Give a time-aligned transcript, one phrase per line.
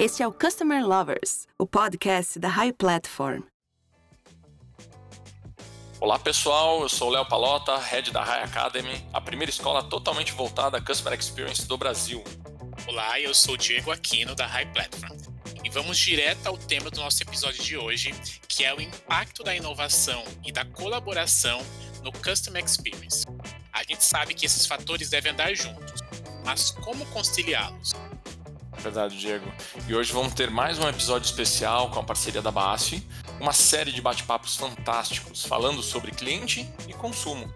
[0.00, 3.42] Este é o Customer Lovers, o podcast da High Platform.
[6.00, 10.32] Olá pessoal, eu sou o Léo Palota, head da High Academy, a primeira escola totalmente
[10.32, 12.24] voltada à Customer Experience do Brasil.
[12.88, 15.18] Olá, eu sou o Diego Aquino da High Platform.
[15.62, 18.14] E vamos direto ao tema do nosso episódio de hoje,
[18.48, 21.60] que é o impacto da inovação e da colaboração
[22.02, 23.26] no Customer Experience.
[23.70, 26.00] A gente sabe que esses fatores devem andar juntos,
[26.42, 27.92] mas como conciliá-los?
[28.80, 29.52] Verdade, Diego.
[29.86, 33.06] E hoje vamos ter mais um episódio especial com a parceria da BASF,
[33.38, 37.52] uma série de bate-papos fantásticos falando sobre cliente e consumo.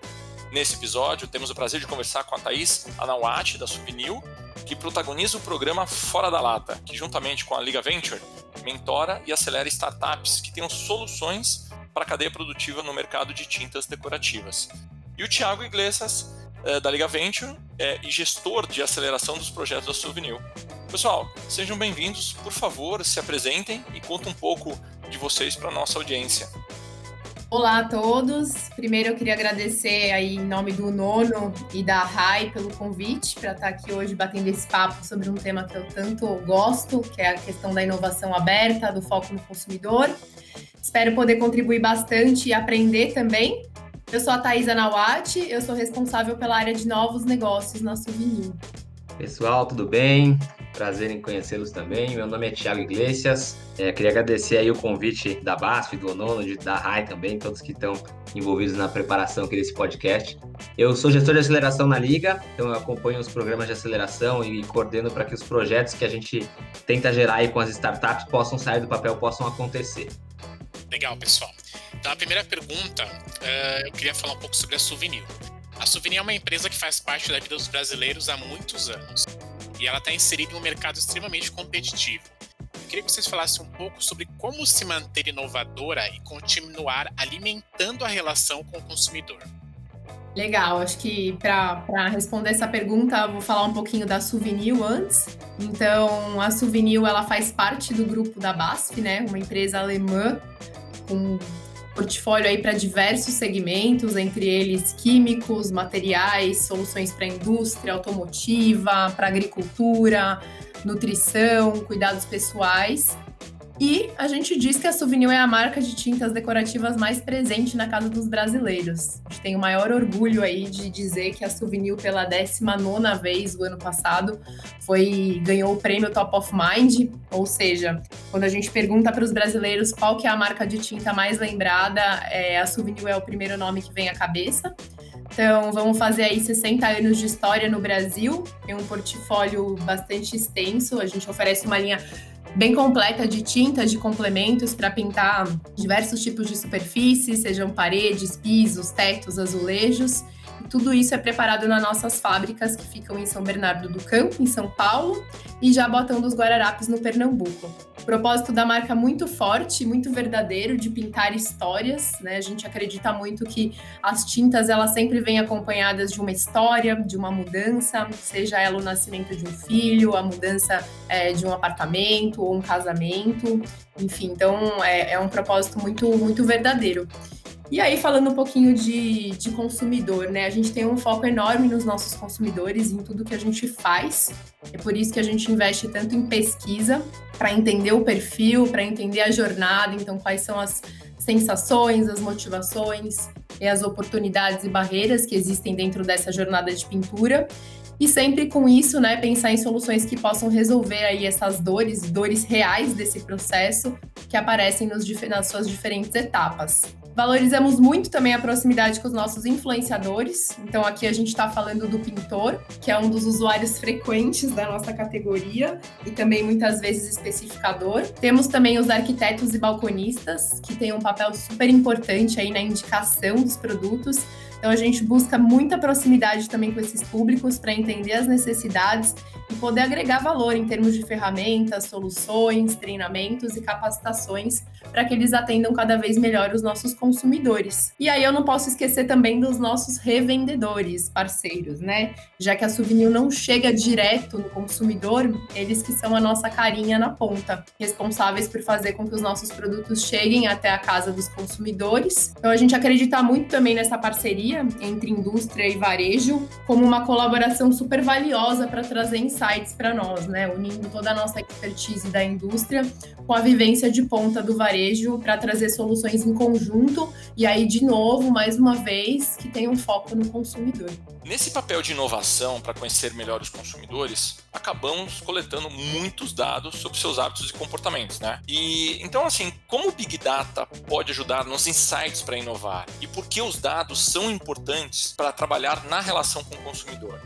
[0.52, 4.22] Nesse episódio, temos o prazer de conversar com a Thaís Anawati, da Subnil,
[4.66, 8.20] que protagoniza o programa Fora da Lata, que juntamente com a Liga Venture
[8.62, 13.86] mentora e acelera startups que tenham soluções para a cadeia produtiva no mercado de tintas
[13.86, 14.68] decorativas.
[15.16, 19.86] E o Thiago Iglesias, eh, da Liga Venture, é, e gestor de aceleração dos projetos
[19.86, 20.38] da Souvenir.
[20.90, 22.34] Pessoal, sejam bem-vindos.
[22.34, 24.78] Por favor, se apresentem e contem um pouco
[25.10, 26.48] de vocês para nossa audiência.
[27.50, 28.68] Olá a todos.
[28.74, 33.52] Primeiro eu queria agradecer aí em nome do Nono e da RAI pelo convite para
[33.52, 37.28] estar aqui hoje batendo esse papo sobre um tema que eu tanto gosto, que é
[37.28, 40.10] a questão da inovação aberta, do foco no consumidor.
[40.82, 43.62] Espero poder contribuir bastante e aprender também.
[44.14, 48.52] Eu sou a Thaisa Nawati, eu sou responsável pela área de novos negócios na Souvenir.
[49.18, 50.38] Pessoal, tudo bem?
[50.72, 52.14] Prazer em conhecê-los também.
[52.14, 53.56] Meu nome é Thiago Iglesias.
[53.76, 57.72] É, queria agradecer aí o convite da BASF, do Nono, da RAI também, todos que
[57.72, 57.92] estão
[58.36, 60.38] envolvidos na preparação aqui desse podcast.
[60.78, 64.62] Eu sou gestor de aceleração na Liga, então eu acompanho os programas de aceleração e
[64.62, 66.48] coordeno para que os projetos que a gente
[66.86, 70.08] tenta gerar aí com as startups possam sair do papel, possam acontecer.
[70.94, 71.52] Legal, pessoal.
[71.92, 75.24] Então, a primeira pergunta, uh, eu queria falar um pouco sobre a Souvenir.
[75.80, 79.24] A Souvenir é uma empresa que faz parte da vida dos brasileiros há muitos anos
[79.80, 82.22] e ela está inserida em um mercado extremamente competitivo.
[82.52, 88.04] Eu queria que vocês falassem um pouco sobre como se manter inovadora e continuar alimentando
[88.04, 89.42] a relação com o consumidor.
[90.36, 95.38] Legal, acho que para responder essa pergunta, vou falar um pouquinho da Souvenir antes.
[95.58, 99.24] Então, a Souvenir ela faz parte do grupo da BASF, né?
[99.28, 100.40] Uma empresa alemã
[101.14, 101.38] com
[101.94, 110.40] portfólio aí para diversos segmentos, entre eles químicos, materiais, soluções para indústria automotiva, para agricultura,
[110.84, 113.16] nutrição, cuidados pessoais.
[113.80, 117.76] E a gente diz que a Souvenir é a marca de tintas decorativas mais presente
[117.76, 119.20] na casa dos brasileiros.
[119.24, 123.56] A gente tem o maior orgulho aí de dizer que a Souvenir, pela 19 vez
[123.56, 124.38] o ano passado,
[124.80, 128.00] foi ganhou o prêmio Top of Mind, ou seja,
[128.30, 131.38] quando a gente pergunta para os brasileiros qual que é a marca de tinta mais
[131.38, 132.00] lembrada,
[132.30, 134.74] é, a Souvenir é o primeiro nome que vem à cabeça.
[135.34, 141.00] Então, vamos fazer aí 60 anos de história no Brasil, tem um portfólio bastante extenso,
[141.00, 141.98] a gente oferece uma linha
[142.54, 148.92] bem completa de tintas, de complementos para pintar diversos tipos de superfícies, sejam paredes, pisos,
[148.92, 150.22] tetos, azulejos.
[150.74, 154.46] Tudo isso é preparado nas nossas fábricas que ficam em São Bernardo do Campo, em
[154.46, 155.24] São Paulo,
[155.62, 157.72] e Jabotão dos Guararapes, no Pernambuco.
[158.04, 162.38] Propósito da marca muito forte, muito verdadeiro, de pintar histórias, né?
[162.38, 167.16] A gente acredita muito que as tintas elas sempre vêm acompanhadas de uma história, de
[167.16, 172.42] uma mudança, seja ela o nascimento de um filho, a mudança é, de um apartamento
[172.42, 173.62] ou um casamento,
[173.96, 174.32] enfim.
[174.32, 177.06] Então é, é um propósito muito muito verdadeiro.
[177.74, 180.46] E aí, falando um pouquinho de, de consumidor, né?
[180.46, 184.30] A gente tem um foco enorme nos nossos consumidores, em tudo que a gente faz.
[184.72, 187.02] É por isso que a gente investe tanto em pesquisa,
[187.36, 190.80] para entender o perfil, para entender a jornada, então, quais são as
[191.18, 193.28] sensações, as motivações
[193.60, 197.48] e as oportunidades e barreiras que existem dentro dessa jornada de pintura.
[197.98, 202.44] E sempre com isso, né, pensar em soluções que possam resolver aí essas dores, dores
[202.44, 203.98] reais desse processo
[204.28, 206.94] que aparecem nos, nas suas diferentes etapas.
[207.14, 210.58] Valorizamos muito também a proximidade com os nossos influenciadores.
[210.64, 214.66] Então, aqui a gente está falando do pintor, que é um dos usuários frequentes da
[214.66, 218.02] nossa categoria e também muitas vezes especificador.
[218.20, 223.36] Temos também os arquitetos e balconistas, que têm um papel super importante aí na indicação
[223.36, 224.18] dos produtos.
[224.58, 229.14] Então, a gente busca muita proximidade também com esses públicos para entender as necessidades
[229.48, 235.32] e poder agregar valor em termos de ferramentas, soluções, treinamentos e capacitações para que eles
[235.32, 237.92] atendam cada vez melhor os nossos consumidores.
[237.98, 242.14] E aí eu não posso esquecer também dos nossos revendedores, parceiros, né?
[242.38, 246.98] Já que a Souvenir não chega direto no consumidor, eles que são a nossa carinha
[246.98, 251.28] na ponta, responsáveis por fazer com que os nossos produtos cheguem até a casa dos
[251.28, 252.32] consumidores.
[252.38, 257.72] Então a gente acredita muito também nessa parceria entre indústria e varejo como uma colaboração
[257.72, 260.48] super valiosa para trazer insights para nós, né?
[260.48, 262.84] Unindo toda a nossa expertise da indústria
[263.26, 264.73] com a vivência de ponta do varejo
[265.22, 269.76] para trazer soluções em conjunto e aí de novo, mais uma vez, que tem um
[269.76, 270.90] foco no consumidor.
[271.24, 277.18] Nesse papel de inovação para conhecer melhor os consumidores, acabamos coletando muitos dados sobre seus
[277.18, 278.40] hábitos e comportamentos, né?
[278.46, 283.26] E então assim, como o Big Data pode ajudar nos insights para inovar e por
[283.26, 287.20] que os dados são importantes para trabalhar na relação com o consumidor?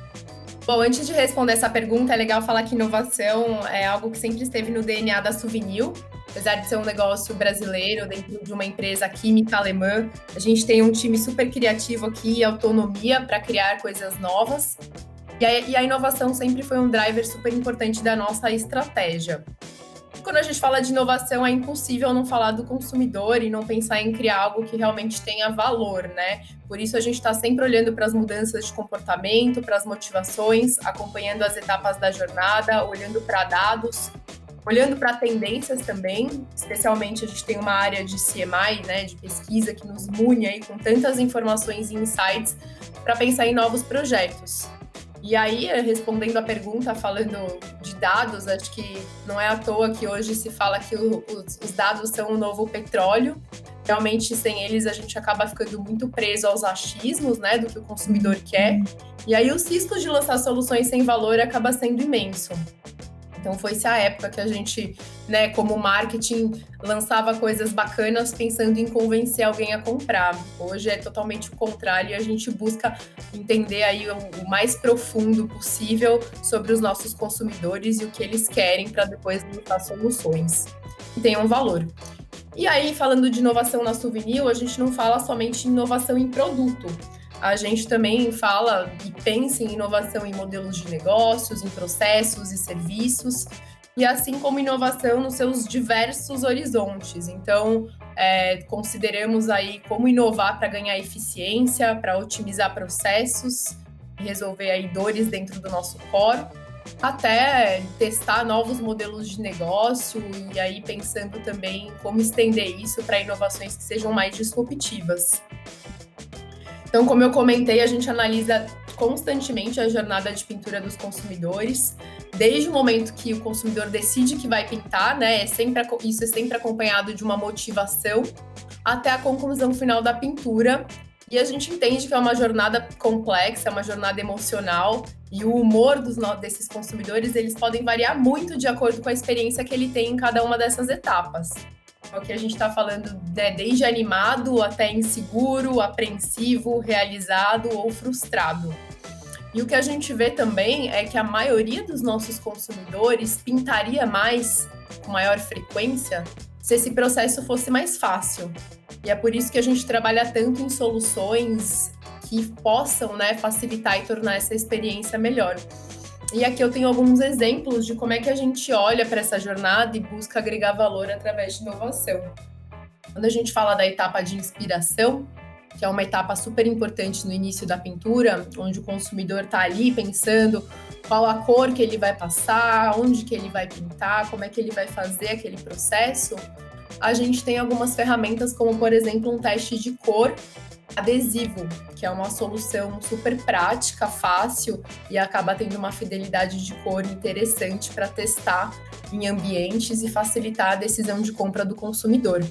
[0.69, 4.43] Bom, antes de responder essa pergunta, é legal falar que inovação é algo que sempre
[4.43, 5.91] esteve no DNA da Souvenir.
[6.29, 10.83] Apesar de ser um negócio brasileiro, dentro de uma empresa química alemã, a gente tem
[10.83, 14.77] um time super criativo aqui e autonomia para criar coisas novas.
[15.41, 19.43] E a, e a inovação sempre foi um driver super importante da nossa estratégia
[20.23, 24.01] quando a gente fala de inovação, é impossível não falar do consumidor e não pensar
[24.01, 26.43] em criar algo que realmente tenha valor, né?
[26.67, 30.79] Por isso a gente está sempre olhando para as mudanças de comportamento, para as motivações,
[30.85, 34.11] acompanhando as etapas da jornada, olhando para dados,
[34.67, 36.47] olhando para tendências também.
[36.55, 40.61] Especialmente a gente tem uma área de CMI, né, de pesquisa que nos mune aí
[40.61, 42.57] com tantas informações e insights
[43.03, 44.69] para pensar em novos projetos.
[45.23, 50.07] E aí, respondendo a pergunta, falando de dados, acho que não é à toa que
[50.07, 53.41] hoje se fala que o, os, os, dados são o novo petróleo.
[53.85, 57.83] Realmente, sem eles, a gente acaba ficando muito preso aos achismos, né, do que o
[57.83, 58.81] consumidor quer.
[59.27, 62.53] E aí, os riscos de lançar soluções sem valor acaba sendo imenso.
[63.41, 64.97] Então foi-se a época que a gente,
[65.29, 70.39] né, como marketing, lançava coisas bacanas pensando em convencer alguém a comprar.
[70.59, 72.97] Hoje é totalmente o contrário e a gente busca
[73.33, 78.49] entender aí o, o mais profundo possível sobre os nossos consumidores e o que eles
[78.49, 80.67] querem para depois lançar soluções
[81.15, 81.87] que tenham valor.
[82.57, 86.27] E aí, falando de inovação na Souvenir, a gente não fala somente em inovação em
[86.27, 86.89] produto,
[87.41, 92.59] a gente também fala e pensa em inovação em modelos de negócios, em processos e
[92.59, 93.47] serviços,
[93.97, 97.29] e assim como inovação nos seus diversos horizontes.
[97.29, 103.77] Então, é, consideramos aí como inovar para ganhar eficiência, para otimizar processos,
[104.17, 106.45] resolver aí dores dentro do nosso core,
[107.03, 113.77] até testar novos modelos de negócio e aí pensando também como estender isso para inovações
[113.77, 115.43] que sejam mais disruptivas.
[116.89, 121.97] Então, como eu comentei, a gente analisa constantemente a jornada de pintura dos consumidores,
[122.37, 125.43] desde o momento que o consumidor decide que vai pintar, né?
[125.43, 128.23] É sempre, isso é sempre acompanhado de uma motivação,
[128.85, 130.87] até a conclusão final da pintura.
[131.31, 135.55] E a gente entende que é uma jornada complexa, é uma jornada emocional, e o
[135.55, 139.89] humor dos, desses consumidores eles podem variar muito de acordo com a experiência que ele
[139.91, 141.51] tem em cada uma dessas etapas.
[142.13, 147.91] É o que a gente está falando né, desde animado até inseguro, apreensivo, realizado ou
[147.91, 148.75] frustrado.
[149.55, 154.07] E o que a gente vê também é que a maioria dos nossos consumidores pintaria
[154.07, 154.69] mais,
[155.05, 156.25] com maior frequência,
[156.61, 158.53] se esse processo fosse mais fácil.
[159.05, 161.93] E é por isso que a gente trabalha tanto em soluções
[162.29, 165.57] que possam né, facilitar e tornar essa experiência melhor.
[166.33, 169.39] E aqui eu tenho alguns exemplos de como é que a gente olha para essa
[169.39, 172.21] jornada e busca agregar valor através de inovação.
[173.13, 175.27] Quando a gente fala da etapa de inspiração,
[175.79, 179.91] que é uma etapa super importante no início da pintura, onde o consumidor está ali
[179.91, 180.63] pensando
[181.07, 184.61] qual a cor que ele vai passar, onde que ele vai pintar, como é que
[184.61, 186.37] ele vai fazer aquele processo,
[187.01, 190.35] a gente tem algumas ferramentas como, por exemplo, um teste de cor
[190.97, 197.05] adesivo, que é uma solução super prática, fácil e acaba tendo uma fidelidade de cor
[197.05, 198.73] interessante para testar
[199.13, 202.45] em ambientes e facilitar a decisão de compra do consumidor.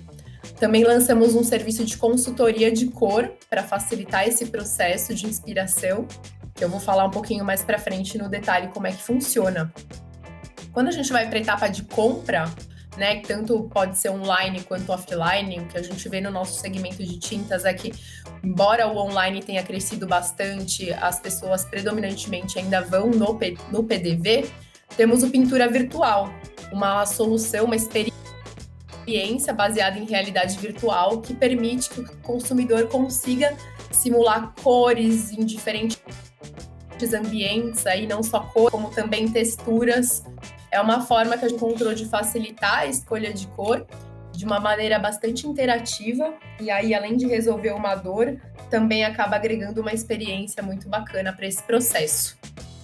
[0.59, 6.07] Também lançamos um serviço de consultoria de cor para facilitar esse processo de inspiração,
[6.53, 9.71] que eu vou falar um pouquinho mais para frente no detalhe como é que funciona.
[10.71, 12.51] Quando a gente vai para a etapa de compra,
[12.97, 13.21] né?
[13.21, 15.59] Tanto pode ser online quanto offline.
[15.59, 17.93] O que a gente vê no nosso segmento de tintas é que,
[18.43, 23.39] embora o online tenha crescido bastante, as pessoas predominantemente ainda vão no,
[23.71, 24.49] no PDV.
[24.95, 26.33] Temos o pintura virtual,
[26.71, 33.55] uma solução, uma experiência baseada em realidade virtual que permite que o consumidor consiga
[33.91, 35.99] simular cores em diferentes
[37.13, 40.23] ambientes, aí não só cor, como também texturas
[40.77, 43.85] é uma forma que a gente encontrou de facilitar a escolha de cor
[44.31, 49.81] de uma maneira bastante interativa e aí além de resolver uma dor, também acaba agregando
[49.81, 52.37] uma experiência muito bacana para esse processo.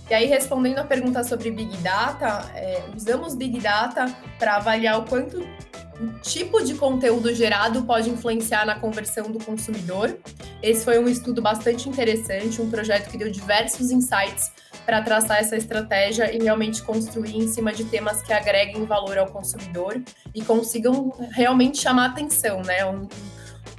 [0.10, 4.06] E aí, respondendo a pergunta sobre Big Data, é, usamos Big Data
[4.38, 10.18] para avaliar o quanto o tipo de conteúdo gerado pode influenciar na conversão do consumidor.
[10.62, 14.52] Esse foi um estudo bastante interessante, um projeto que deu diversos insights
[14.86, 19.28] para traçar essa estratégia e realmente construir em cima de temas que agreguem valor ao
[19.28, 20.02] consumidor
[20.34, 22.86] e consigam realmente chamar atenção, né?
[22.86, 23.08] Um,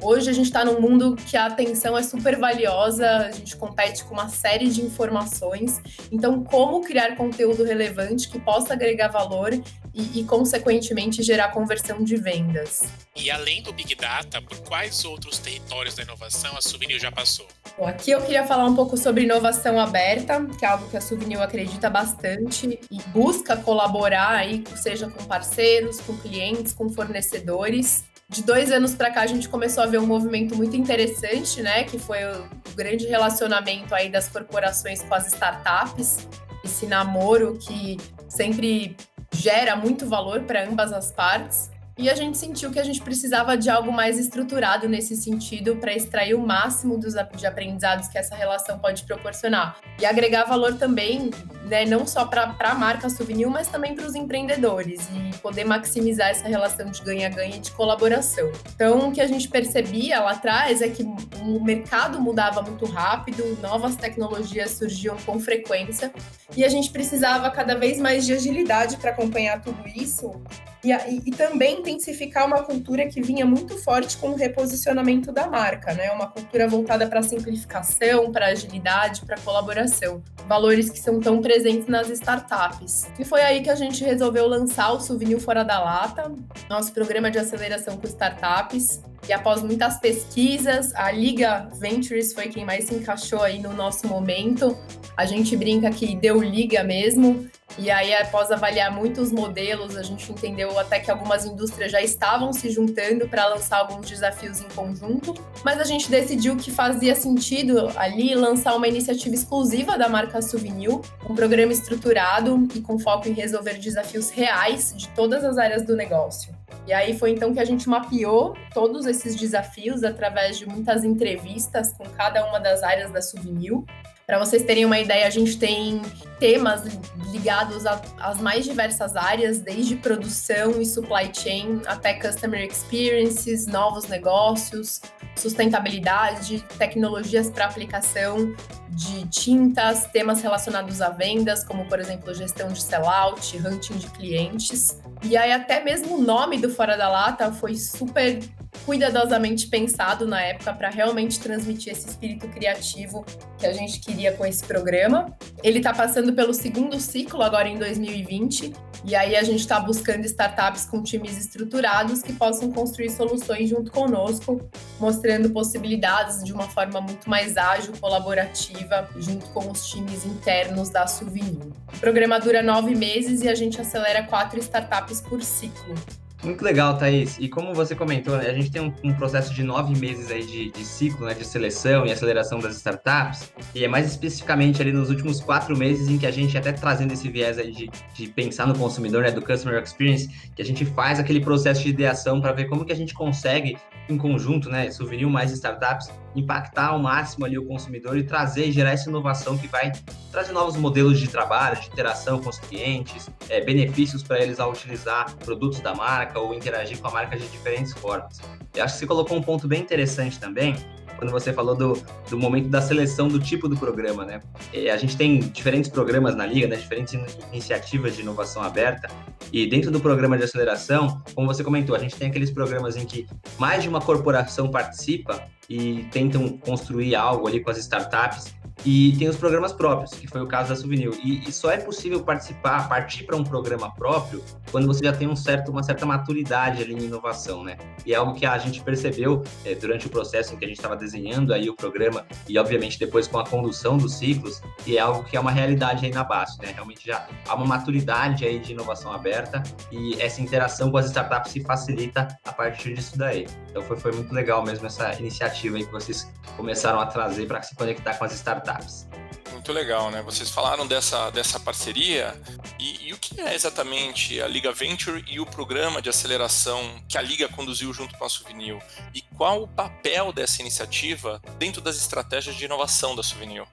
[0.05, 4.05] Hoje a gente está num mundo que a atenção é super valiosa, a gente compete
[4.05, 5.81] com uma série de informações.
[6.13, 9.55] Então, como criar conteúdo relevante que possa agregar valor
[9.95, 12.83] e, e, consequentemente, gerar conversão de vendas?
[13.17, 17.49] E além do Big Data, por quais outros territórios da inovação a Souvenir já passou?
[17.79, 21.01] Bom, aqui eu queria falar um pouco sobre inovação aberta, que é algo que a
[21.01, 28.43] Souvenir acredita bastante e busca colaborar aí, seja com parceiros, com clientes, com fornecedores de
[28.43, 31.85] dois anos para cá a gente começou a ver um movimento muito interessante, né?
[31.85, 36.29] Que foi o grande relacionamento aí das corporações com as startups,
[36.65, 38.97] esse namoro que sempre
[39.33, 41.71] gera muito valor para ambas as partes.
[41.97, 45.95] E a gente sentiu que a gente precisava de algo mais estruturado nesse sentido para
[45.95, 49.77] extrair o máximo dos de aprendizados que essa relação pode proporcionar.
[50.01, 51.31] E agregar valor também,
[51.67, 56.31] né, não só para a marca Souvenir, mas também para os empreendedores e poder maximizar
[56.31, 58.51] essa relação de ganha-ganha e de colaboração.
[58.75, 63.57] Então, o que a gente percebia lá atrás é que o mercado mudava muito rápido,
[63.63, 66.13] novas tecnologias surgiam com frequência
[66.57, 70.43] e a gente precisava cada vez mais de agilidade para acompanhar tudo isso
[70.85, 75.95] e, e, também intensificar uma cultura que vinha muito forte com o reposicionamento da marca,
[75.95, 76.11] né?
[76.13, 80.23] Uma cultura voltada para simplificação, para agilidade, para colaboração.
[80.47, 83.07] Valores que são tão presentes nas startups.
[83.19, 86.31] E foi aí que a gente resolveu lançar o Souvenir Fora da Lata,
[86.69, 89.01] nosso programa de aceleração com startups.
[89.27, 94.07] E após muitas pesquisas, a Liga Ventures foi quem mais se encaixou aí no nosso
[94.07, 94.77] momento.
[95.17, 97.49] A gente brinca que deu liga mesmo.
[97.77, 102.53] E aí, após avaliar muitos modelos, a gente entendeu até que algumas indústrias já estavam
[102.53, 107.91] se juntando para lançar alguns desafios em conjunto, mas a gente decidiu que fazia sentido
[107.97, 113.33] ali lançar uma iniciativa exclusiva da marca Souvenir, um programa estruturado e com foco em
[113.33, 116.55] resolver desafios reais de todas as áreas do negócio.
[116.87, 121.93] E aí foi então que a gente mapeou todos esses desafios através de muitas entrevistas
[121.93, 123.83] com cada uma das áreas da Souvenir
[124.27, 126.01] para vocês terem uma ideia, a gente tem
[126.39, 126.83] temas
[127.31, 135.01] ligados às mais diversas áreas, desde produção e supply chain até customer experiences, novos negócios,
[135.37, 138.55] sustentabilidade, tecnologias para aplicação
[138.89, 144.99] de tintas, temas relacionados a vendas, como por exemplo gestão de sellout, hunting de clientes.
[145.23, 148.39] E aí até mesmo o nome do Fora da Lata foi super
[148.85, 153.25] cuidadosamente pensado na época para realmente transmitir esse espírito criativo
[153.59, 155.37] que a gente queria com esse programa.
[155.63, 158.73] Ele está passando pelo segundo ciclo agora em 2020
[159.07, 163.91] e aí a gente está buscando startups com times estruturados que possam construir soluções junto
[163.91, 164.61] conosco,
[164.99, 171.07] mostrando possibilidades de uma forma muito mais ágil, colaborativa, junto com os times internos da
[171.07, 171.73] Souvenir.
[171.95, 175.95] O programa dura nove meses e a gente acelera quatro startups por ciclo.
[176.45, 177.39] Muito legal, Thaís.
[177.41, 180.45] E como você comentou, né, a gente tem um, um, processo de nove meses aí
[180.45, 184.93] de, de ciclo, né, de seleção e aceleração das startups, e é mais especificamente ali
[184.93, 188.29] nos últimos quatro meses em que a gente, até trazendo esse viés aí de, de
[188.29, 192.43] pensar no consumidor, né, do Customer Experience, que a gente faz aquele processo de ideação
[192.43, 196.99] para ver como que a gente consegue, em conjunto, né, souvenir mais startups, impactar ao
[196.99, 199.93] máximo ali o consumidor e trazer gerar essa inovação que vai
[200.31, 204.71] trazer novos modelos de trabalho, de interação com os clientes, é, benefícios para eles ao
[204.71, 208.41] utilizar produtos da marca ou interagir com a marca de diferentes formas.
[208.75, 210.77] Eu acho que você colocou um ponto bem interessante também,
[211.17, 214.41] quando você falou do, do momento da seleção do tipo do programa, né?
[214.73, 216.77] E a gente tem diferentes programas na Liga, né?
[216.77, 217.15] diferentes
[217.53, 219.09] iniciativas de inovação aberta,
[219.53, 223.05] e dentro do programa de aceleração, como você comentou, a gente tem aqueles programas em
[223.05, 223.27] que
[223.59, 228.55] mais de uma corporação participa e tentam construir algo ali com as startups
[228.85, 231.11] e tem os programas próprios, que foi o caso da Souvenir.
[231.23, 235.29] E, e só é possível participar, partir para um programa próprio, quando você já tem
[235.29, 237.77] um certo, uma certa maturidade ali em inovação, né?
[238.05, 240.77] E é algo que a gente percebeu é, durante o processo em que a gente
[240.77, 245.01] estava desenhando aí o programa e, obviamente, depois com a condução dos ciclos, e é
[245.01, 246.73] algo que é uma realidade aí na base, né?
[246.73, 251.53] Realmente já há uma maturidade aí de inovação aberta e essa interação com as startups
[251.53, 253.47] se facilita a partir disso daí.
[253.71, 257.63] Então foi, foi muito legal mesmo essa iniciativa aí que vocês começaram a trazer para
[257.63, 259.07] se conectar com as startups startups.
[259.53, 260.21] Muito legal, né?
[260.23, 262.35] Vocês falaram dessa, dessa parceria
[262.79, 267.17] e, e, o que é exatamente a Liga Venture e o programa de aceleração que
[267.17, 268.77] a Liga conduziu junto com a Souvenir?
[269.15, 273.65] E qual o papel dessa iniciativa dentro das estratégias de inovação da Souvenir?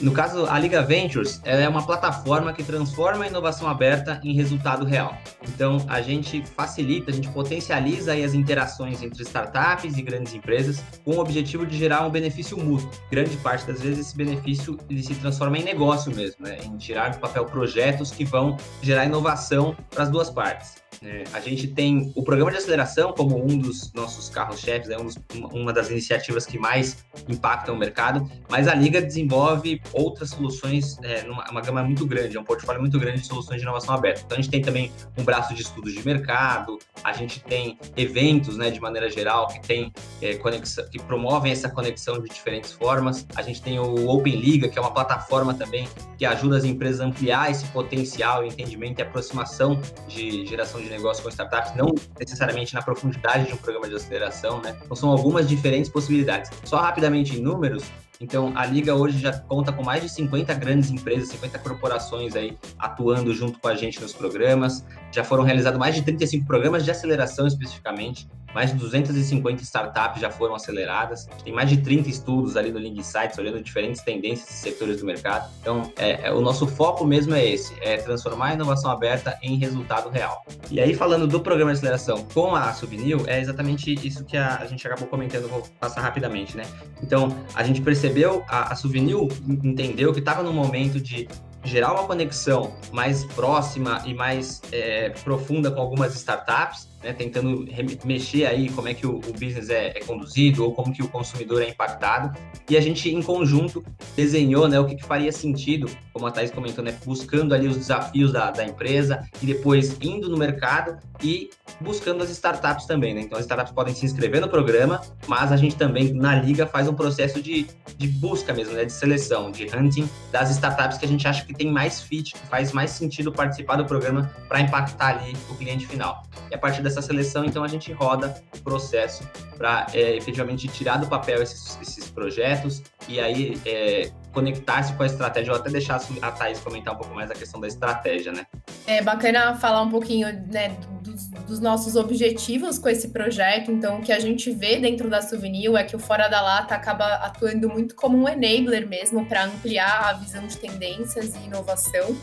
[0.00, 4.84] No caso, a Liga Ventures é uma plataforma que transforma a inovação aberta em resultado
[4.84, 5.16] real.
[5.48, 11.12] Então, a gente facilita, a gente potencializa as interações entre startups e grandes empresas com
[11.12, 12.90] o objetivo de gerar um benefício mútuo.
[13.10, 16.58] Grande parte das vezes esse benefício ele se transforma em negócio mesmo, né?
[16.64, 20.83] em tirar do papel projetos que vão gerar inovação para as duas partes.
[21.04, 25.08] É, a gente tem o programa de aceleração como um dos nossos carros-chefes, é um
[25.52, 31.22] uma das iniciativas que mais impactam o mercado, mas a Liga desenvolve outras soluções, é,
[31.22, 34.22] numa, uma gama muito grande, é um portfólio muito grande de soluções de inovação aberta.
[34.24, 38.56] Então a gente tem também um braço de estudos de mercado, a gente tem eventos,
[38.56, 43.26] né, de maneira geral, que tem é, conexão, que promovem essa conexão de diferentes formas.
[43.34, 47.00] A gente tem o Open Liga, que é uma plataforma também que ajuda as empresas
[47.00, 52.74] a ampliar esse potencial, entendimento e aproximação de geração de negócio com startups, não necessariamente
[52.74, 54.76] na profundidade de um programa de aceleração, né?
[54.84, 56.50] Então são algumas diferentes possibilidades.
[56.64, 57.84] Só rapidamente em números,
[58.20, 62.56] então, a Liga hoje já conta com mais de 50 grandes empresas, 50 corporações aí
[62.78, 64.84] atuando junto com a gente nos programas.
[65.10, 68.28] Já foram realizados mais de 35 programas de aceleração especificamente.
[68.54, 71.28] Mais de 250 startups já foram aceleradas.
[71.42, 75.06] Tem mais de 30 estudos ali no Link Sites, olhando diferentes tendências e setores do
[75.06, 75.50] mercado.
[75.60, 79.56] Então, é, é, o nosso foco mesmo é esse, é transformar a inovação aberta em
[79.56, 80.44] resultado real.
[80.70, 84.58] E aí, falando do programa de aceleração com a Subnil, é exatamente isso que a,
[84.58, 86.64] a gente acabou comentando, vou passar rapidamente, né?
[87.02, 91.28] Então, a gente percebeu, a, a Subnil entendeu que estava no momento de
[91.64, 97.66] gerar uma conexão mais próxima e mais é, profunda com algumas startups né, tentando
[98.04, 101.08] mexer aí como é que o, o business é, é, conduzido ou como que o
[101.08, 102.36] consumidor é impactado.
[102.68, 103.84] E a gente, em conjunto,
[104.16, 107.76] desenhou né, o que, que faria sentido, como a Thais comentou, né, buscando ali os
[107.76, 113.14] desafios da, da empresa e depois indo no mercado e buscando as startups também.
[113.14, 113.20] Né?
[113.20, 116.88] Então, as startups podem se inscrever no programa, mas a gente também, na Liga, faz
[116.88, 117.66] um processo de,
[117.98, 121.52] de busca mesmo, né, de seleção, de hunting das startups que a gente acha que
[121.52, 125.86] tem mais fit, que faz mais sentido participar do programa para impactar ali o cliente
[125.86, 126.22] final.
[126.50, 130.98] E a partir dessa seleção, então a gente roda o processo para é, efetivamente tirar
[130.98, 136.00] do papel esses, esses projetos e aí é, conectar-se com a estratégia, ou até deixar
[136.20, 138.46] a Thaís comentar um pouco mais a questão da estratégia, né?
[138.86, 143.70] É bacana falar um pouquinho né, dos, dos, nossos objetivos com esse projeto.
[143.70, 146.74] Então, o que a gente vê dentro da Souvenir é que o Fora da Lata
[146.74, 152.16] acaba atuando muito como um enabler mesmo para ampliar a visão de tendências e inovação.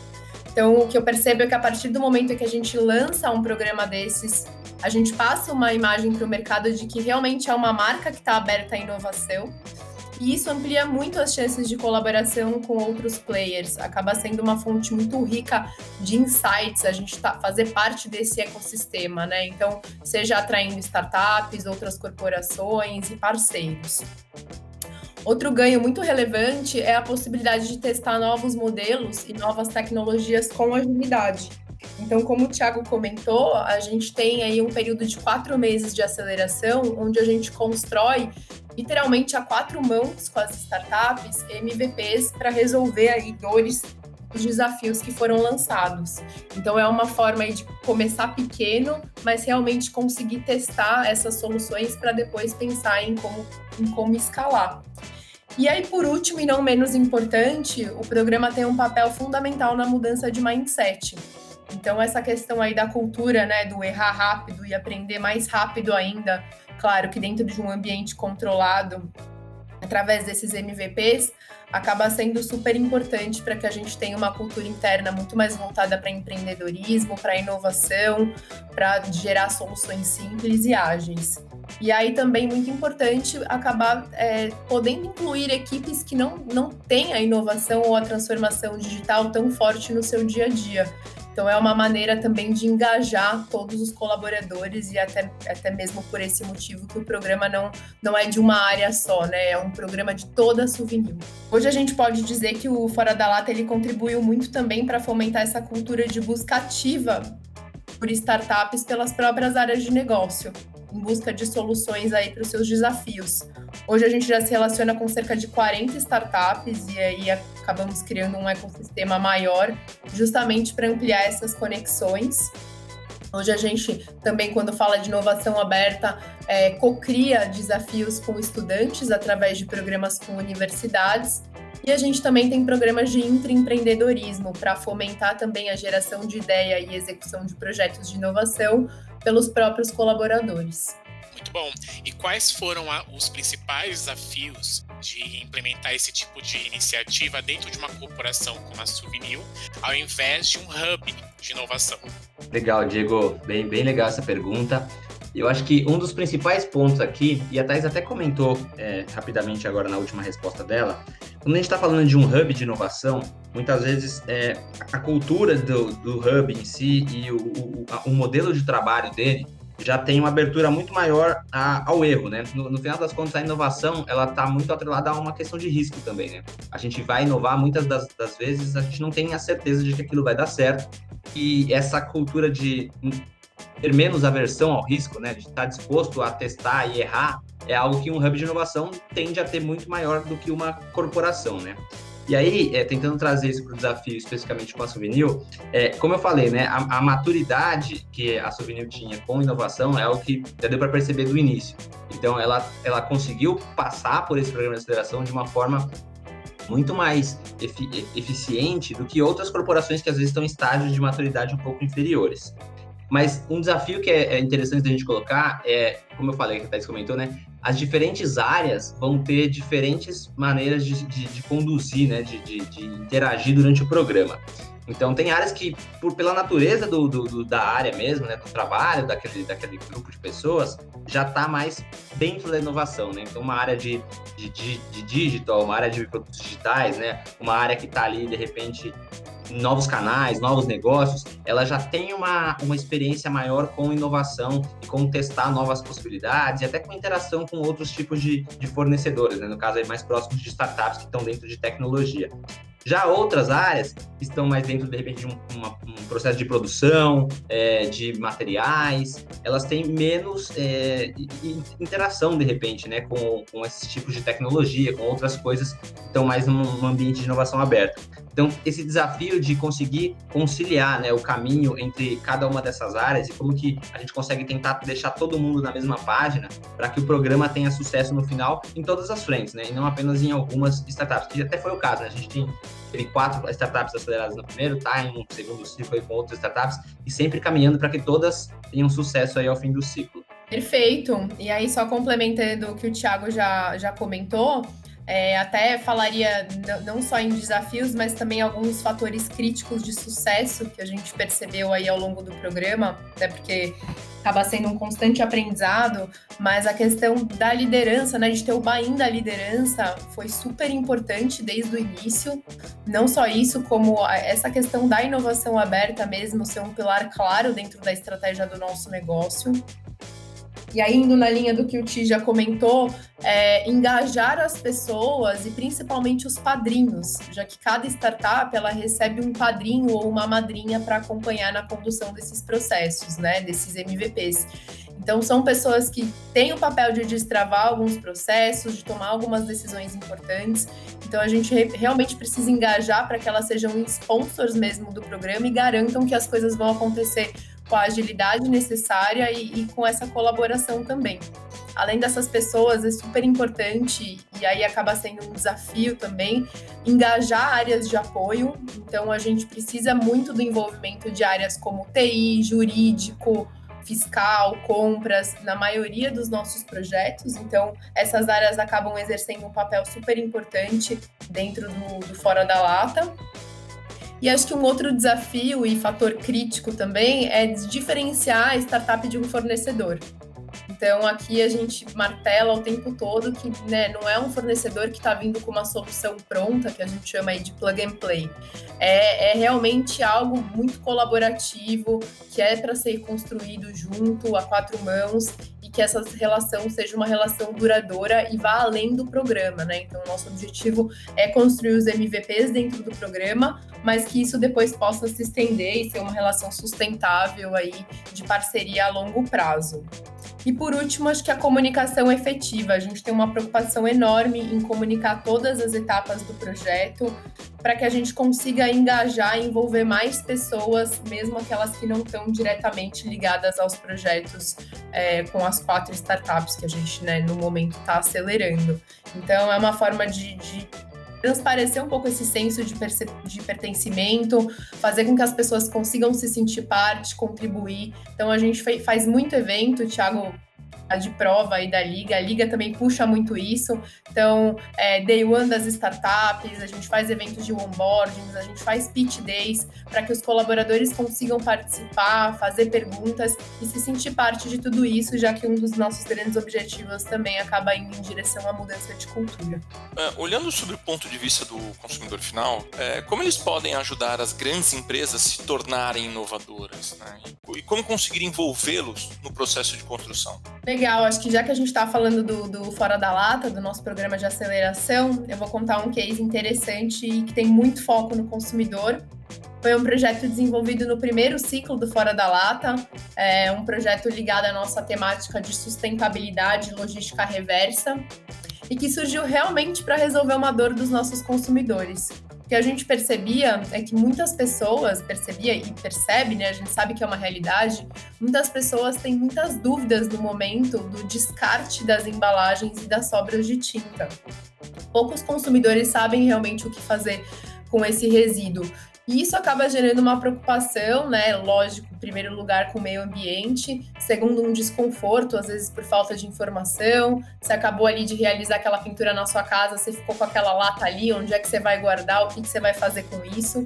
[0.52, 3.30] Então, o que eu percebo é que a partir do momento que a gente lança
[3.30, 4.46] um programa desses,
[4.82, 8.18] a gente passa uma imagem para o mercado de que realmente é uma marca que
[8.18, 9.52] está aberta à inovação.
[10.20, 13.78] E isso amplia muito as chances de colaboração com outros players.
[13.78, 15.66] Acaba sendo uma fonte muito rica
[16.00, 19.48] de insights, a gente tá, fazer parte desse ecossistema, né?
[19.48, 24.02] Então, seja atraindo startups, outras corporações e parceiros.
[25.24, 30.74] Outro ganho muito relevante é a possibilidade de testar novos modelos e novas tecnologias com
[30.74, 31.50] agilidade.
[31.98, 36.02] Então, como o Thiago comentou, a gente tem aí um período de quatro meses de
[36.02, 38.30] aceleração, onde a gente constrói
[38.76, 43.82] literalmente a quatro mãos com as startups MVPs para resolver aí dores
[44.34, 46.22] os desafios que foram lançados.
[46.56, 52.54] Então é uma forma de começar pequeno, mas realmente conseguir testar essas soluções para depois
[52.54, 53.46] pensar em como,
[53.78, 54.82] em como escalar.
[55.58, 59.84] E aí, por último e não menos importante, o programa tem um papel fundamental na
[59.84, 61.14] mudança de mindset.
[61.72, 66.42] Então, essa questão aí da cultura, né, do errar rápido e aprender mais rápido ainda,
[66.78, 69.10] claro que dentro de um ambiente controlado,
[69.80, 71.32] através desses MVPs,
[71.72, 75.96] acaba sendo super importante para que a gente tenha uma cultura interna muito mais voltada
[75.96, 78.32] para empreendedorismo, para inovação,
[78.74, 81.42] para gerar soluções simples e ágeis.
[81.80, 87.20] E aí também muito importante acabar é, podendo incluir equipes que não, não têm a
[87.20, 90.92] inovação ou a transformação digital tão forte no seu dia a dia.
[91.32, 96.20] Então é uma maneira também de engajar todos os colaboradores e até, até mesmo por
[96.20, 99.50] esse motivo que o programa não, não é de uma área só, né?
[99.50, 101.16] É um programa de toda a Souvenir.
[101.50, 105.00] Hoje a gente pode dizer que o Fora da Lata ele contribuiu muito também para
[105.00, 107.22] fomentar essa cultura de busca ativa
[107.98, 110.52] por startups pelas próprias áreas de negócio
[110.92, 113.48] em busca de soluções aí para os seus desafios.
[113.86, 118.36] Hoje a gente já se relaciona com cerca de 40 startups e aí acabamos criando
[118.36, 119.76] um ecossistema maior,
[120.14, 122.50] justamente para ampliar essas conexões.
[123.32, 129.56] Hoje a gente também, quando fala de inovação aberta, é, cocria desafios com estudantes através
[129.56, 131.42] de programas com universidades.
[131.84, 136.78] E a gente também tem programas de intraempreendedorismo para fomentar também a geração de ideia
[136.78, 138.88] e execução de projetos de inovação
[139.22, 140.96] pelos próprios colaboradores.
[141.32, 141.70] Muito bom.
[142.04, 147.78] E quais foram a, os principais desafios de implementar esse tipo de iniciativa dentro de
[147.78, 149.40] uma corporação como a Souvenir,
[149.82, 151.98] ao invés de um hub de inovação?
[152.52, 153.40] Legal, Diego.
[153.44, 154.88] Bem, bem legal essa pergunta.
[155.34, 159.66] Eu acho que um dos principais pontos aqui, e a Thais até comentou é, rapidamente
[159.66, 161.02] agora na última resposta dela,
[161.40, 163.22] quando a gente está falando de um hub de inovação,
[163.54, 164.56] muitas vezes é,
[164.92, 169.46] a cultura do, do hub em si e o, o, o modelo de trabalho dele
[169.78, 172.44] já tem uma abertura muito maior a, ao erro, né?
[172.54, 175.68] No, no, final das contas, a inovação, ela está muito atrelada a uma questão de
[175.68, 176.42] risco também, né?
[176.70, 179.92] A gente vai inovar, muitas das, das vezes a gente não tem a certeza de
[179.92, 180.88] que aquilo vai dar certo,
[181.34, 182.90] e essa cultura de
[183.80, 185.34] ter menos aversão ao risco, né?
[185.34, 189.40] De estar disposto a testar e errar, é algo que um hub de inovação tende
[189.40, 191.76] a ter muito maior do que uma corporação, né?
[192.28, 195.26] E aí, é, tentando trazer isso para o desafio especificamente com a Souvenir,
[195.72, 200.02] é, como eu falei, né, a, a, maturidade que a Souvenir tinha com inovação é
[200.02, 201.76] algo que já deu para perceber do início.
[202.14, 205.90] Então, ela, ela conseguiu passar por esse programa de aceleração de uma forma
[206.68, 211.00] muito mais efi eficiente do que outras corporações que às vezes estão em estágios de
[211.00, 212.54] maturidade um pouco inferiores.
[213.12, 216.66] Mas um desafio que é, é interessante da gente colocar é, como eu falei, que
[216.66, 217.40] a Thais comentou, né?
[217.60, 222.22] As diferentes áreas vão ter diferentes maneiras de, de, de conduzir, né?
[222.22, 224.38] De, de, interagir durante o programa.
[224.88, 228.36] Então, tem áreas que, por, pela natureza do, do, do, da área mesmo, né?
[228.36, 231.84] Do trabalho, daquele, daquele grupo de pessoas, já está mais
[232.16, 233.24] dentro da inovação, né?
[233.28, 234.02] Então, uma área de,
[234.38, 237.22] de digital, uma área de produtos digitais, né?
[237.38, 238.92] Uma área que está ali, de repente,
[239.50, 245.10] novos canais, novos negócios, ela já tem uma, uma experiência maior com inovação e com
[245.10, 249.46] testar novas possibilidades e até com interação com outros tipos de, de fornecedores, né?
[249.46, 252.30] no caso aí mais próximos de startups que estão dentro de tecnologia.
[252.84, 256.44] Já outras áreas que estão mais dentro, de repente, de um, uma, um processo de
[256.44, 261.14] produção, é, de materiais, elas têm menos é,
[261.78, 266.24] interação, de repente, né, com, com esses tipos de tecnologia, com outras coisas que estão
[266.24, 268.00] mais num ambiente de inovação aberta.
[268.32, 273.32] Então, esse desafio de conseguir conciliar né, o caminho entre cada uma dessas áreas e
[273.32, 277.06] como que a gente consegue tentar deixar todo mundo na mesma página para que o
[277.06, 280.82] programa tenha sucesso no final em todas as frentes, né, e não apenas em algumas
[280.88, 282.08] startups, que até foi o caso, né?
[282.08, 282.48] A gente tem
[282.90, 286.78] teve quatro startups aceleradas no primeiro, tá em um segundo ciclo aí com outras startups
[287.06, 290.22] e sempre caminhando para que todas tenham sucesso aí ao fim do ciclo.
[290.48, 291.28] Perfeito.
[291.38, 294.62] E aí, só complementando o que o Thiago já, já comentou,
[295.06, 296.46] é, até falaria
[296.84, 301.72] não só em desafios, mas também alguns fatores críticos de sucesso que a gente percebeu
[301.72, 303.74] aí ao longo do programa, até porque
[304.20, 308.94] acaba sendo um constante aprendizado, mas a questão da liderança, né, de ter o buy-in
[308.94, 312.42] da liderança foi super importante desde o início.
[312.86, 317.80] Não só isso, como essa questão da inovação aberta mesmo ser um pilar claro dentro
[317.80, 319.52] da estratégia do nosso negócio.
[320.74, 325.44] E aí, indo na linha do que o Ti já comentou, é, engajar as pessoas
[325.44, 330.80] e principalmente os padrinhos, já que cada startup ela recebe um padrinho ou uma madrinha
[330.80, 334.46] para acompanhar na condução desses processos, né, desses MVPs.
[335.02, 339.96] Então, são pessoas que têm o papel de destravar alguns processos, de tomar algumas decisões
[339.96, 340.68] importantes.
[341.04, 345.46] Então, a gente re realmente precisa engajar para que elas sejam sponsors mesmo do programa
[345.48, 347.32] e garantam que as coisas vão acontecer
[347.68, 351.18] com a agilidade necessária e, e, com essa colaboração também.
[351.74, 356.46] Além dessas pessoas, é super importante, e aí acaba sendo um desafio também,
[356.84, 358.54] engajar áreas de apoio.
[358.76, 363.48] Então, a gente precisa muito do envolvimento de áreas como TI, jurídico,
[363.84, 367.36] fiscal, compras, na maioria dos nossos projetos.
[367.36, 370.98] Então, essas áreas acabam exercendo um papel super importante
[371.30, 373.12] dentro do, do Fora da Lata.
[374.22, 379.18] E acho que um outro desafio e fator crítico também é diferenciar a startup de
[379.18, 379.98] um fornecedor.
[380.68, 384.98] Então, aqui a gente martela o tempo todo que né, não é um fornecedor que
[384.98, 388.30] está vindo com uma solução pronta, que a gente chama aí de plug and play.
[388.78, 395.34] É, é realmente algo muito colaborativo, que é para ser construído junto, a quatro mãos,
[395.62, 399.82] e que essa relação seja uma relação duradoura e vá além do programa, né?
[399.82, 405.08] Então, nosso objetivo é construir os MVPs dentro do programa, mas que isso depois possa
[405.08, 407.74] se estender e ser uma relação sustentável aí
[408.12, 409.84] de parceria a longo prazo.
[410.44, 412.72] E por último, acho que a comunicação efetiva.
[412.72, 417.14] A gente tem uma preocupação enorme em comunicar todas as etapas do projeto
[417.62, 422.26] para que a gente consiga engajar e envolver mais pessoas, mesmo aquelas que não estão
[422.26, 424.56] diretamente ligadas aos projetos
[424.90, 428.80] é, com as quatro startups que a gente, né, no momento está acelerando.
[429.14, 430.68] Então, é uma forma de, de
[431.22, 436.28] transparecer um pouco esse senso de, de pertencimento, fazer com que as pessoas consigam se
[436.28, 437.94] sentir parte, contribuir.
[438.12, 440.34] Então a gente faz muito evento, Thiago
[440.96, 442.16] de prova aí da Liga.
[442.16, 443.80] A Liga também puxa muito isso.
[444.10, 448.88] Então, é, Day One das startups, a gente faz eventos de onboarding, a gente faz
[448.88, 454.58] pitch days para que os colaboradores consigam participar, fazer perguntas e se sentir parte de
[454.58, 458.52] tudo isso, já que um dos nossos grandes objetivos também acaba indo em direção à
[458.52, 459.60] mudança de cultura.
[459.92, 464.20] Uh, olhando sobre o ponto de vista do consumidor final, é, como eles podem ajudar
[464.20, 466.96] as grandes empresas a se tornarem inovadoras?
[466.98, 467.20] Né?
[467.56, 470.40] E como conseguir envolvê-los no processo de construção?
[470.66, 473.60] Legal, acho que já que a gente está falando do, do, Fora da Lata, do
[473.60, 478.14] nosso programa de aceleração, eu vou contar um case interessante e que tem muito foco
[478.14, 479.02] no consumidor.
[479.60, 482.74] Foi um projeto desenvolvido no primeiro ciclo do Fora da Lata,
[483.16, 487.96] é um projeto ligado à nossa temática de sustentabilidade e logística reversa,
[488.68, 492.10] e que surgiu realmente para resolver uma dor dos nossos consumidores
[492.52, 496.92] que a gente percebia é que muitas pessoas, percebia e percebe, né, a gente sabe
[496.92, 497.88] que é uma realidade,
[498.20, 503.56] muitas pessoas têm muitas dúvidas no momento do descarte das embalagens e das sobras de
[503.56, 504.06] tinta.
[504.92, 507.24] Poucos consumidores sabem realmente o que fazer
[507.70, 508.70] com esse resíduo.
[509.08, 511.34] E isso acaba gerando uma preocupação, né?
[511.36, 516.26] Lógico, primeiro lugar com o meio ambiente, segundo um desconforto, às vezes por falta de
[516.26, 517.22] informação.
[517.40, 520.84] Você acabou ali de realizar aquela pintura na sua casa, você ficou com aquela lata
[520.84, 523.64] ali, onde é que você vai guardar, o que, que você vai fazer com isso?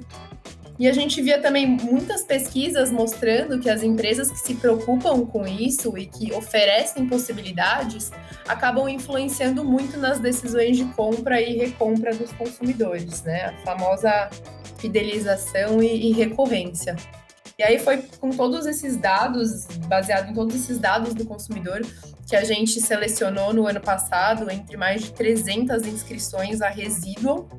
[0.79, 5.47] E a gente via também muitas pesquisas mostrando que as empresas que se preocupam com
[5.47, 8.11] isso e que oferecem possibilidades
[8.47, 13.45] acabam influenciando muito nas decisões de compra e recompra dos consumidores, né?
[13.45, 14.29] A famosa
[14.77, 16.95] fidelização e, e recorrência.
[17.59, 21.81] E aí foi com todos esses dados, baseado em todos esses dados do consumidor,
[22.27, 27.49] que a gente selecionou no ano passado entre mais de 300 inscrições a Residual,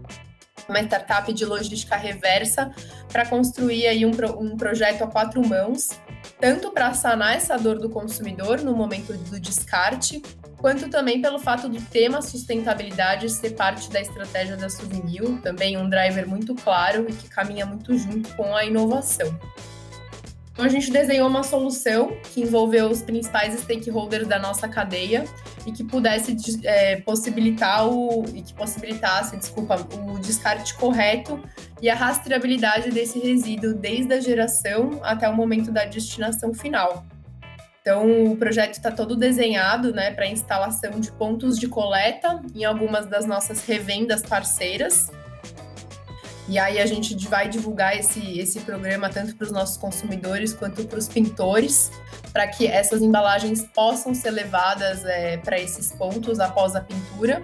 [0.68, 2.72] uma startup de logística reversa,
[3.10, 5.98] para construir aí um, um projeto a quatro mãos,
[6.38, 10.22] tanto para sanar essa dor do consumidor no momento do descarte,
[10.58, 15.88] quanto também pelo fato do tema sustentabilidade ser parte da estratégia da Souvenir, também um
[15.88, 19.36] driver muito claro e que caminha muito junto com a inovação.
[20.58, 25.24] Então a gente desenhou uma solução que envolveu os principais stakeholders da nossa cadeia
[25.64, 31.40] e que pudesse é, possibilitar o e que possibilitasse, desculpa, o descarte correto
[31.80, 37.06] e a rastreabilidade desse resíduo desde a geração até o momento da destinação final.
[37.80, 43.06] Então, o projeto está todo desenhado né, para instalação de pontos de coleta em algumas
[43.06, 45.08] das nossas revendas parceiras,
[46.48, 50.84] e aí a gente vai divulgar esse, esse programa tanto para os nossos consumidores quanto
[50.86, 51.90] para os pintores,
[52.32, 57.42] para que essas embalagens possam ser levadas é, para esses pontos após a pintura.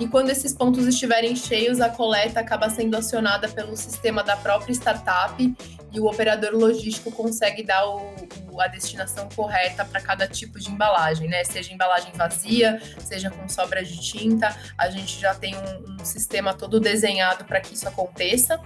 [0.00, 4.72] E quando esses pontos estiverem cheios, a coleta acaba sendo acionada pelo sistema da própria
[4.72, 5.54] startup
[5.92, 8.14] e o operador logístico consegue dar o,
[8.60, 11.42] a destinação correta para cada tipo de embalagem, né?
[11.44, 16.54] Seja embalagem vazia, seja com sobra de tinta, a gente já tem um, um sistema
[16.54, 18.60] todo desenhado para que isso aconteça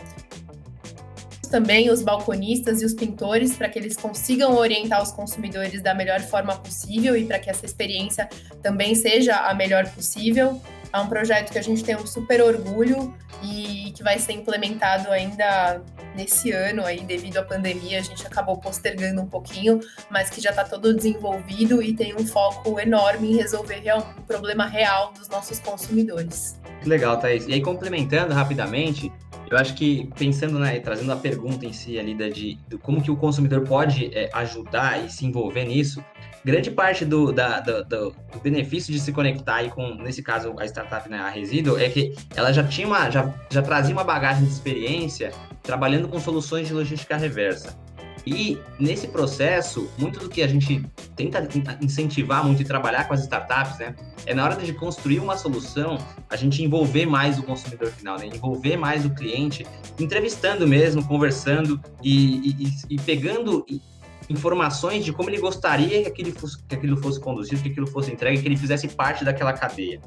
[1.54, 6.18] também os balconistas e os pintores para que eles consigam orientar os consumidores da melhor
[6.20, 8.28] forma possível e para que essa experiência
[8.60, 10.60] também seja a melhor possível.
[10.94, 15.10] É um projeto que a gente tem um super orgulho e que vai ser implementado
[15.10, 15.82] ainda
[16.14, 20.50] nesse ano aí, devido à pandemia, a gente acabou postergando um pouquinho, mas que já
[20.50, 25.58] está todo desenvolvido e tem um foco enorme em resolver um problema real dos nossos
[25.58, 26.60] consumidores.
[26.86, 27.48] Legal, Thaís.
[27.48, 29.12] E aí, complementando rapidamente,
[29.50, 33.02] eu acho que pensando, né, trazendo a pergunta em si ali da, de, de como
[33.02, 36.04] que o consumidor pode é, ajudar e se envolver nisso,
[36.44, 40.64] grande parte do, da, do, do, benefício de se conectar aí com, nesse caso, a
[40.66, 44.44] startup, né, a Residual, é que ela já tinha uma, já, já trazia uma bagagem
[44.44, 47.74] de experiência trabalhando com soluções de logística reversa.
[48.26, 50.82] E nesse processo, muito do que a gente
[51.14, 51.46] tenta
[51.82, 53.94] incentivar muito e trabalhar com as startups, né,
[54.26, 55.98] é na hora de construir uma solução,
[56.30, 59.66] a gente envolver mais o consumidor final, né, envolver mais o cliente,
[59.98, 63.64] entrevistando mesmo, conversando e, e, e pegando
[64.28, 68.12] informações de como ele gostaria que aquilo fosse, que aquilo fosse conduzido, que aquilo fosse
[68.12, 70.00] entregue, que ele fizesse parte daquela cadeia.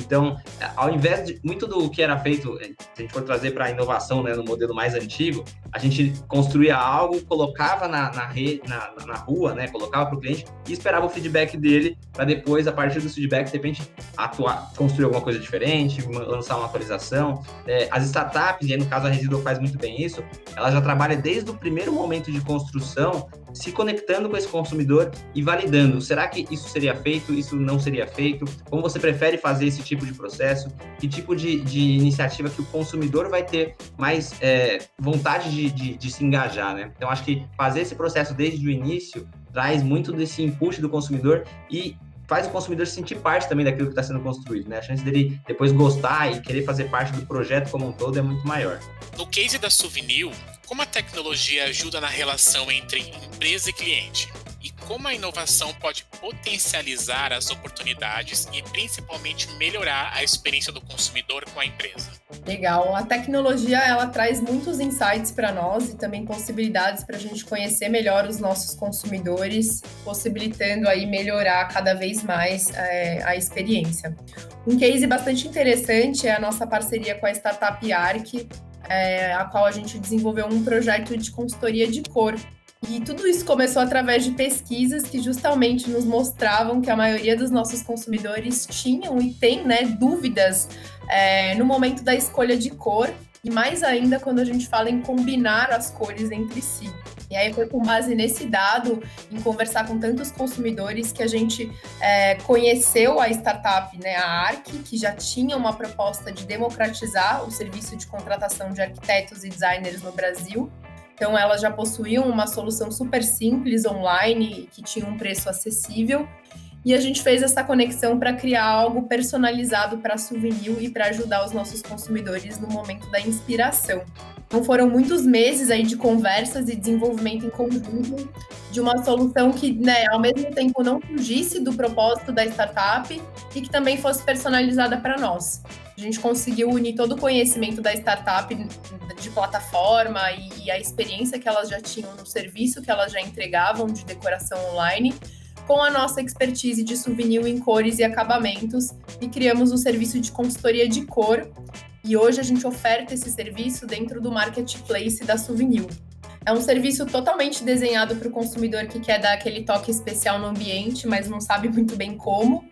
[0.00, 0.36] Então,
[0.76, 3.66] ao invés de muito do que era feito, eh, se a gente for trazer para
[3.66, 8.32] a inovação, né, no modelo mais antigo, a gente construía algo, colocava na, na,
[8.66, 12.66] na, na rua, né, colocava para o cliente e esperava o feedback dele para depois,
[12.66, 13.82] a partir do feedback, de repente,
[14.16, 17.42] atuar, construir alguma coisa diferente, lançar uma atualização.
[17.66, 20.22] É, as startups, e aí no caso a Residual faz muito bem isso,
[20.56, 25.42] ela já trabalha desde o primeiro momento de construção se conectando com esse consumidor e
[25.42, 26.00] validando.
[26.00, 27.32] Será que isso seria feito?
[27.32, 28.44] Isso não seria feito?
[28.68, 30.72] Como você prefere fazer esse tipo de processo?
[30.98, 35.96] Que tipo de, de iniciativa que o consumidor vai ter mais é, vontade de, de,
[35.96, 36.92] de se engajar, né?
[36.96, 41.44] Então, acho que fazer esse processo desde o início traz muito desse input do consumidor
[41.70, 41.96] e
[42.28, 44.78] faz o consumidor se sentir parte também daquilo que está sendo construído, né?
[44.78, 48.22] A chance dele depois gostar e querer fazer parte do projeto como um todo é
[48.22, 48.78] muito maior.
[49.16, 50.30] No case da Souvenir,
[50.66, 54.28] como a tecnologia ajuda na relação entre empresa e cliente?
[54.88, 61.60] Como a inovação pode potencializar as oportunidades e principalmente melhorar a experiência do consumidor com
[61.60, 62.10] a empresa?
[62.46, 62.96] Legal.
[62.96, 67.90] A tecnologia ela traz muitos insights para nós e também possibilidades para a gente conhecer
[67.90, 74.16] melhor os nossos consumidores, possibilitando aí melhorar cada vez mais é, a experiência.
[74.66, 78.48] Um case bastante interessante é a nossa parceria com a startup Arc,
[78.88, 82.34] é, a qual a gente desenvolveu um projeto de consultoria de cor.
[82.86, 87.50] E tudo isso começou através de pesquisas que justamente nos mostravam que a maioria dos
[87.50, 90.68] nossos consumidores tinham e tem né, dúvidas
[91.08, 93.10] é, no momento da escolha de cor,
[93.42, 96.92] e mais ainda quando a gente fala em combinar as cores entre si.
[97.30, 101.70] E aí foi com base nesse dado, em conversar com tantos consumidores, que a gente
[102.00, 107.50] é, conheceu a startup, né, a ARC, que já tinha uma proposta de democratizar o
[107.50, 110.70] serviço de contratação de arquitetos e designers no Brasil.
[111.18, 116.28] Então, elas já possuíam uma solução super simples online, que tinha um preço acessível
[116.88, 121.44] e a gente fez essa conexão para criar algo personalizado para Souvenir e para ajudar
[121.44, 124.00] os nossos consumidores no momento da inspiração.
[124.46, 128.32] Então foram muitos meses aí de conversas e desenvolvimento em conjunto
[128.70, 133.20] de uma solução que, né, ao mesmo tempo não fugisse do propósito da startup
[133.54, 135.62] e que também fosse personalizada para nós.
[135.94, 141.46] A gente conseguiu unir todo o conhecimento da startup de plataforma e, a experiência que
[141.46, 145.14] elas já tinham no serviço que elas já entregavam de decoração online
[145.68, 150.32] com a nossa expertise de souvenir em cores e acabamentos e criamos um serviço de
[150.32, 151.46] consultoria de cor.
[152.02, 155.86] E hoje a gente oferta esse serviço dentro do marketplace da Souvenir.
[156.46, 160.46] É um serviço totalmente desenhado para o consumidor que quer dar aquele toque especial no
[160.46, 162.64] ambiente, mas não sabe muito bem como.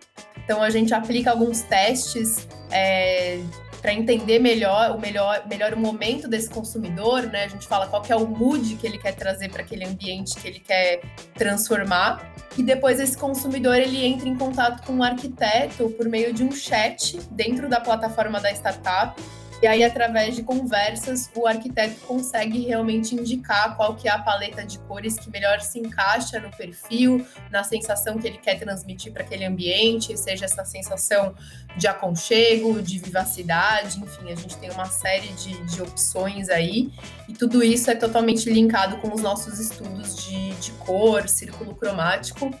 [0.43, 3.39] Então a gente aplica alguns testes é,
[3.87, 7.45] para entender melhor o melhor, melhor o momento desse consumidor, né?
[7.45, 10.45] A gente fala qual é o mood que ele quer trazer para aquele ambiente que
[10.45, 10.99] ele quer
[11.35, 12.33] transformar.
[12.57, 16.51] E depois esse consumidor ele entra em contato com um arquiteto por meio de um
[16.51, 19.15] chat dentro da plataforma da startup
[19.61, 24.63] e aí, através de conversas, o arquiteto consegue realmente indicar qual que é a paleta
[24.63, 29.23] de cores que melhor se encaixa no perfil, na sensação que ele quer transmitir para
[29.23, 31.33] aquele ambiente, seja essa sensação
[31.75, 36.91] de aconchego, de vivacidade, enfim, a gente tem uma série de, de opções aí,
[37.27, 42.51] e tudo isso é totalmente linkado com os nossos estudos de, de cor, círculo cromático.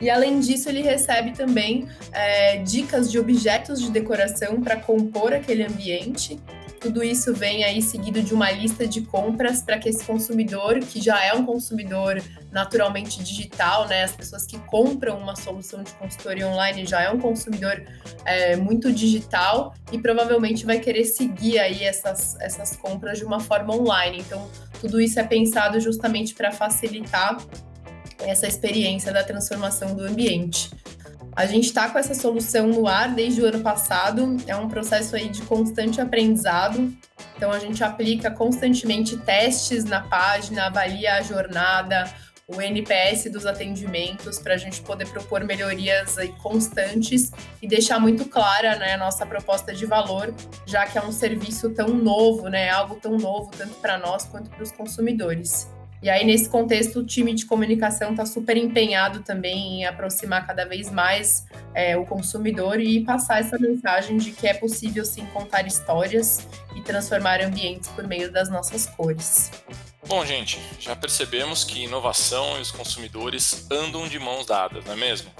[0.00, 5.62] E além disso, ele recebe também é, dicas de objetos de decoração para compor aquele
[5.62, 6.38] ambiente.
[6.84, 11.00] Tudo isso vem aí seguido de uma lista de compras para que esse consumidor, que
[11.00, 14.04] já é um consumidor naturalmente digital, né?
[14.04, 17.82] As pessoas que compram uma solução de consultoria online já é um consumidor
[18.26, 23.74] é, muito digital e provavelmente vai querer seguir aí essas, essas compras de uma forma
[23.74, 24.18] online.
[24.20, 24.46] Então,
[24.78, 27.38] tudo isso é pensado justamente para facilitar
[28.18, 30.70] essa experiência da transformação do ambiente.
[31.36, 35.16] A gente está com essa solução no ar desde o ano passado, é um processo
[35.16, 36.96] aí de constante aprendizado.
[37.36, 42.04] Então a gente aplica constantemente testes na página, avalia a jornada,
[42.46, 48.26] o NPS dos atendimentos para a gente poder propor melhorias aí constantes e deixar muito
[48.26, 50.32] clara né, a nossa proposta de valor,
[50.64, 54.50] já que é um serviço tão novo, né, algo tão novo tanto para nós quanto
[54.50, 55.73] para os consumidores.
[56.04, 60.66] E aí, nesse contexto, o time de comunicação está super empenhado também em aproximar cada
[60.66, 65.66] vez mais é, o consumidor e passar essa mensagem de que é possível sim contar
[65.66, 69.50] histórias e transformar ambientes por meio das nossas cores.
[70.06, 74.96] Bom, gente, já percebemos que inovação e os consumidores andam de mãos dadas, não é
[74.96, 75.30] mesmo?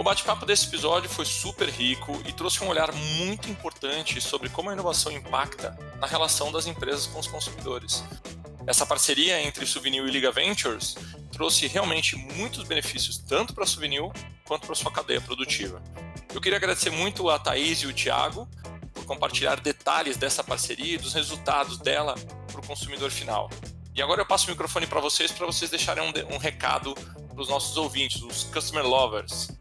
[0.00, 4.70] O bate-papo desse episódio foi super rico e trouxe um olhar muito importante sobre como
[4.70, 8.02] a inovação impacta na relação das empresas com os consumidores.
[8.66, 10.94] Essa parceria entre Souvenir e Liga Ventures
[11.30, 14.00] trouxe realmente muitos benefícios tanto para a Souvenir
[14.46, 15.82] quanto para sua cadeia produtiva.
[16.32, 18.48] Eu queria agradecer muito a Thaís e o Thiago
[18.94, 22.14] por compartilhar detalhes dessa parceria e dos resultados dela
[22.50, 23.50] para o consumidor final.
[23.94, 27.42] E agora eu passo o microfone para vocês para vocês deixarem um, um recado para
[27.42, 29.59] os nossos ouvintes, os customer lovers.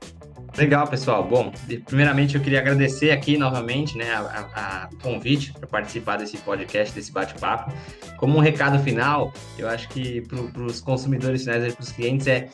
[0.59, 1.23] Legal, pessoal.
[1.23, 1.53] Bom,
[1.85, 7.13] primeiramente eu queria agradecer aqui novamente né, a, a convite para participar desse podcast, desse
[7.13, 7.73] bate-papo.
[8.17, 12.49] Como um recado final, eu acho que para os consumidores finais, para os clientes, é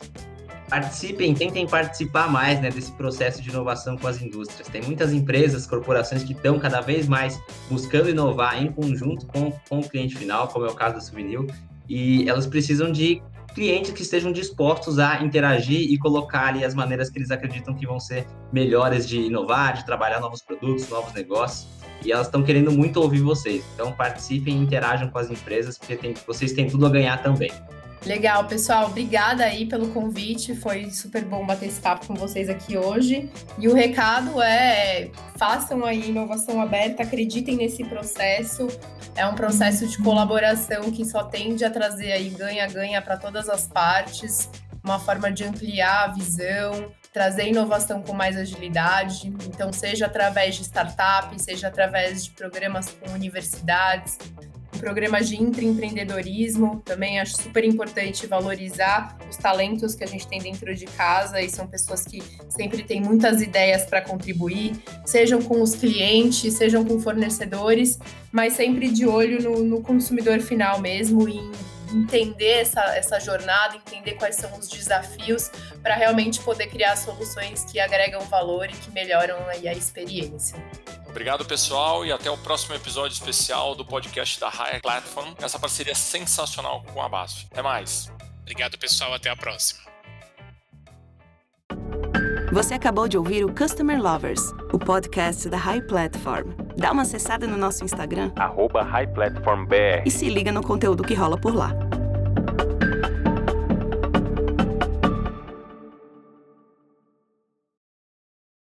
[0.68, 4.68] participem, tentem participar mais né, desse processo de inovação com as indústrias.
[4.68, 7.36] Tem muitas empresas, corporações que estão cada vez mais
[7.68, 11.40] buscando inovar em conjunto com, com o cliente final, como é o caso da Souvenir,
[11.88, 13.20] e elas precisam de
[13.56, 17.86] clientes que estejam dispostos a interagir e colocar ali as maneiras que eles acreditam que
[17.86, 21.66] vão ser melhores de inovar, de trabalhar novos produtos, novos negócios.
[22.04, 23.64] E elas estão querendo muito ouvir vocês.
[23.74, 27.50] Então participem e interajam com as empresas, porque tem, vocês têm tudo a ganhar também.
[28.04, 28.86] Legal, pessoal.
[28.86, 30.54] Obrigada aí pelo convite.
[30.54, 33.30] Foi super bom bater esse papo com vocês aqui hoje.
[33.58, 38.68] E o recado é: façam aí inovação aberta, acreditem nesse processo.
[39.16, 43.66] É um processo de colaboração que só tende a trazer aí ganha-ganha para todas as
[43.66, 44.50] partes,
[44.84, 49.32] uma forma de ampliar a visão, trazer inovação com mais agilidade.
[49.46, 54.18] Então, seja através de startups, seja através de programas com universidades,
[54.76, 56.82] programas de intraempreendedorismo.
[56.84, 61.48] Também acho super importante valorizar os talentos que a gente tem dentro de casa e
[61.48, 64.72] são pessoas que sempre têm muitas ideias para contribuir,
[65.04, 67.98] sejam com os clientes, sejam com fornecedores,
[68.30, 71.40] mas sempre de olho no, no consumidor final mesmo e
[71.92, 75.50] entender essa, essa jornada, entender quais são os desafios
[75.82, 80.56] para realmente poder criar soluções que agregam valor e que melhoram aí a experiência.
[81.08, 85.94] Obrigado, pessoal, e até o próximo episódio especial do podcast da Higher Platform, essa parceria
[85.94, 87.46] sensacional com a BASF.
[87.50, 88.12] Até mais.
[88.42, 89.14] Obrigado, pessoal.
[89.14, 89.86] Até a próxima.
[92.52, 94.40] Você acabou de ouvir o Customer Lovers,
[94.72, 96.65] o podcast da High Platform.
[96.76, 100.02] Dá uma acessada no nosso Instagram, arroba High Platform BR.
[100.04, 101.70] e se liga no conteúdo que rola por lá.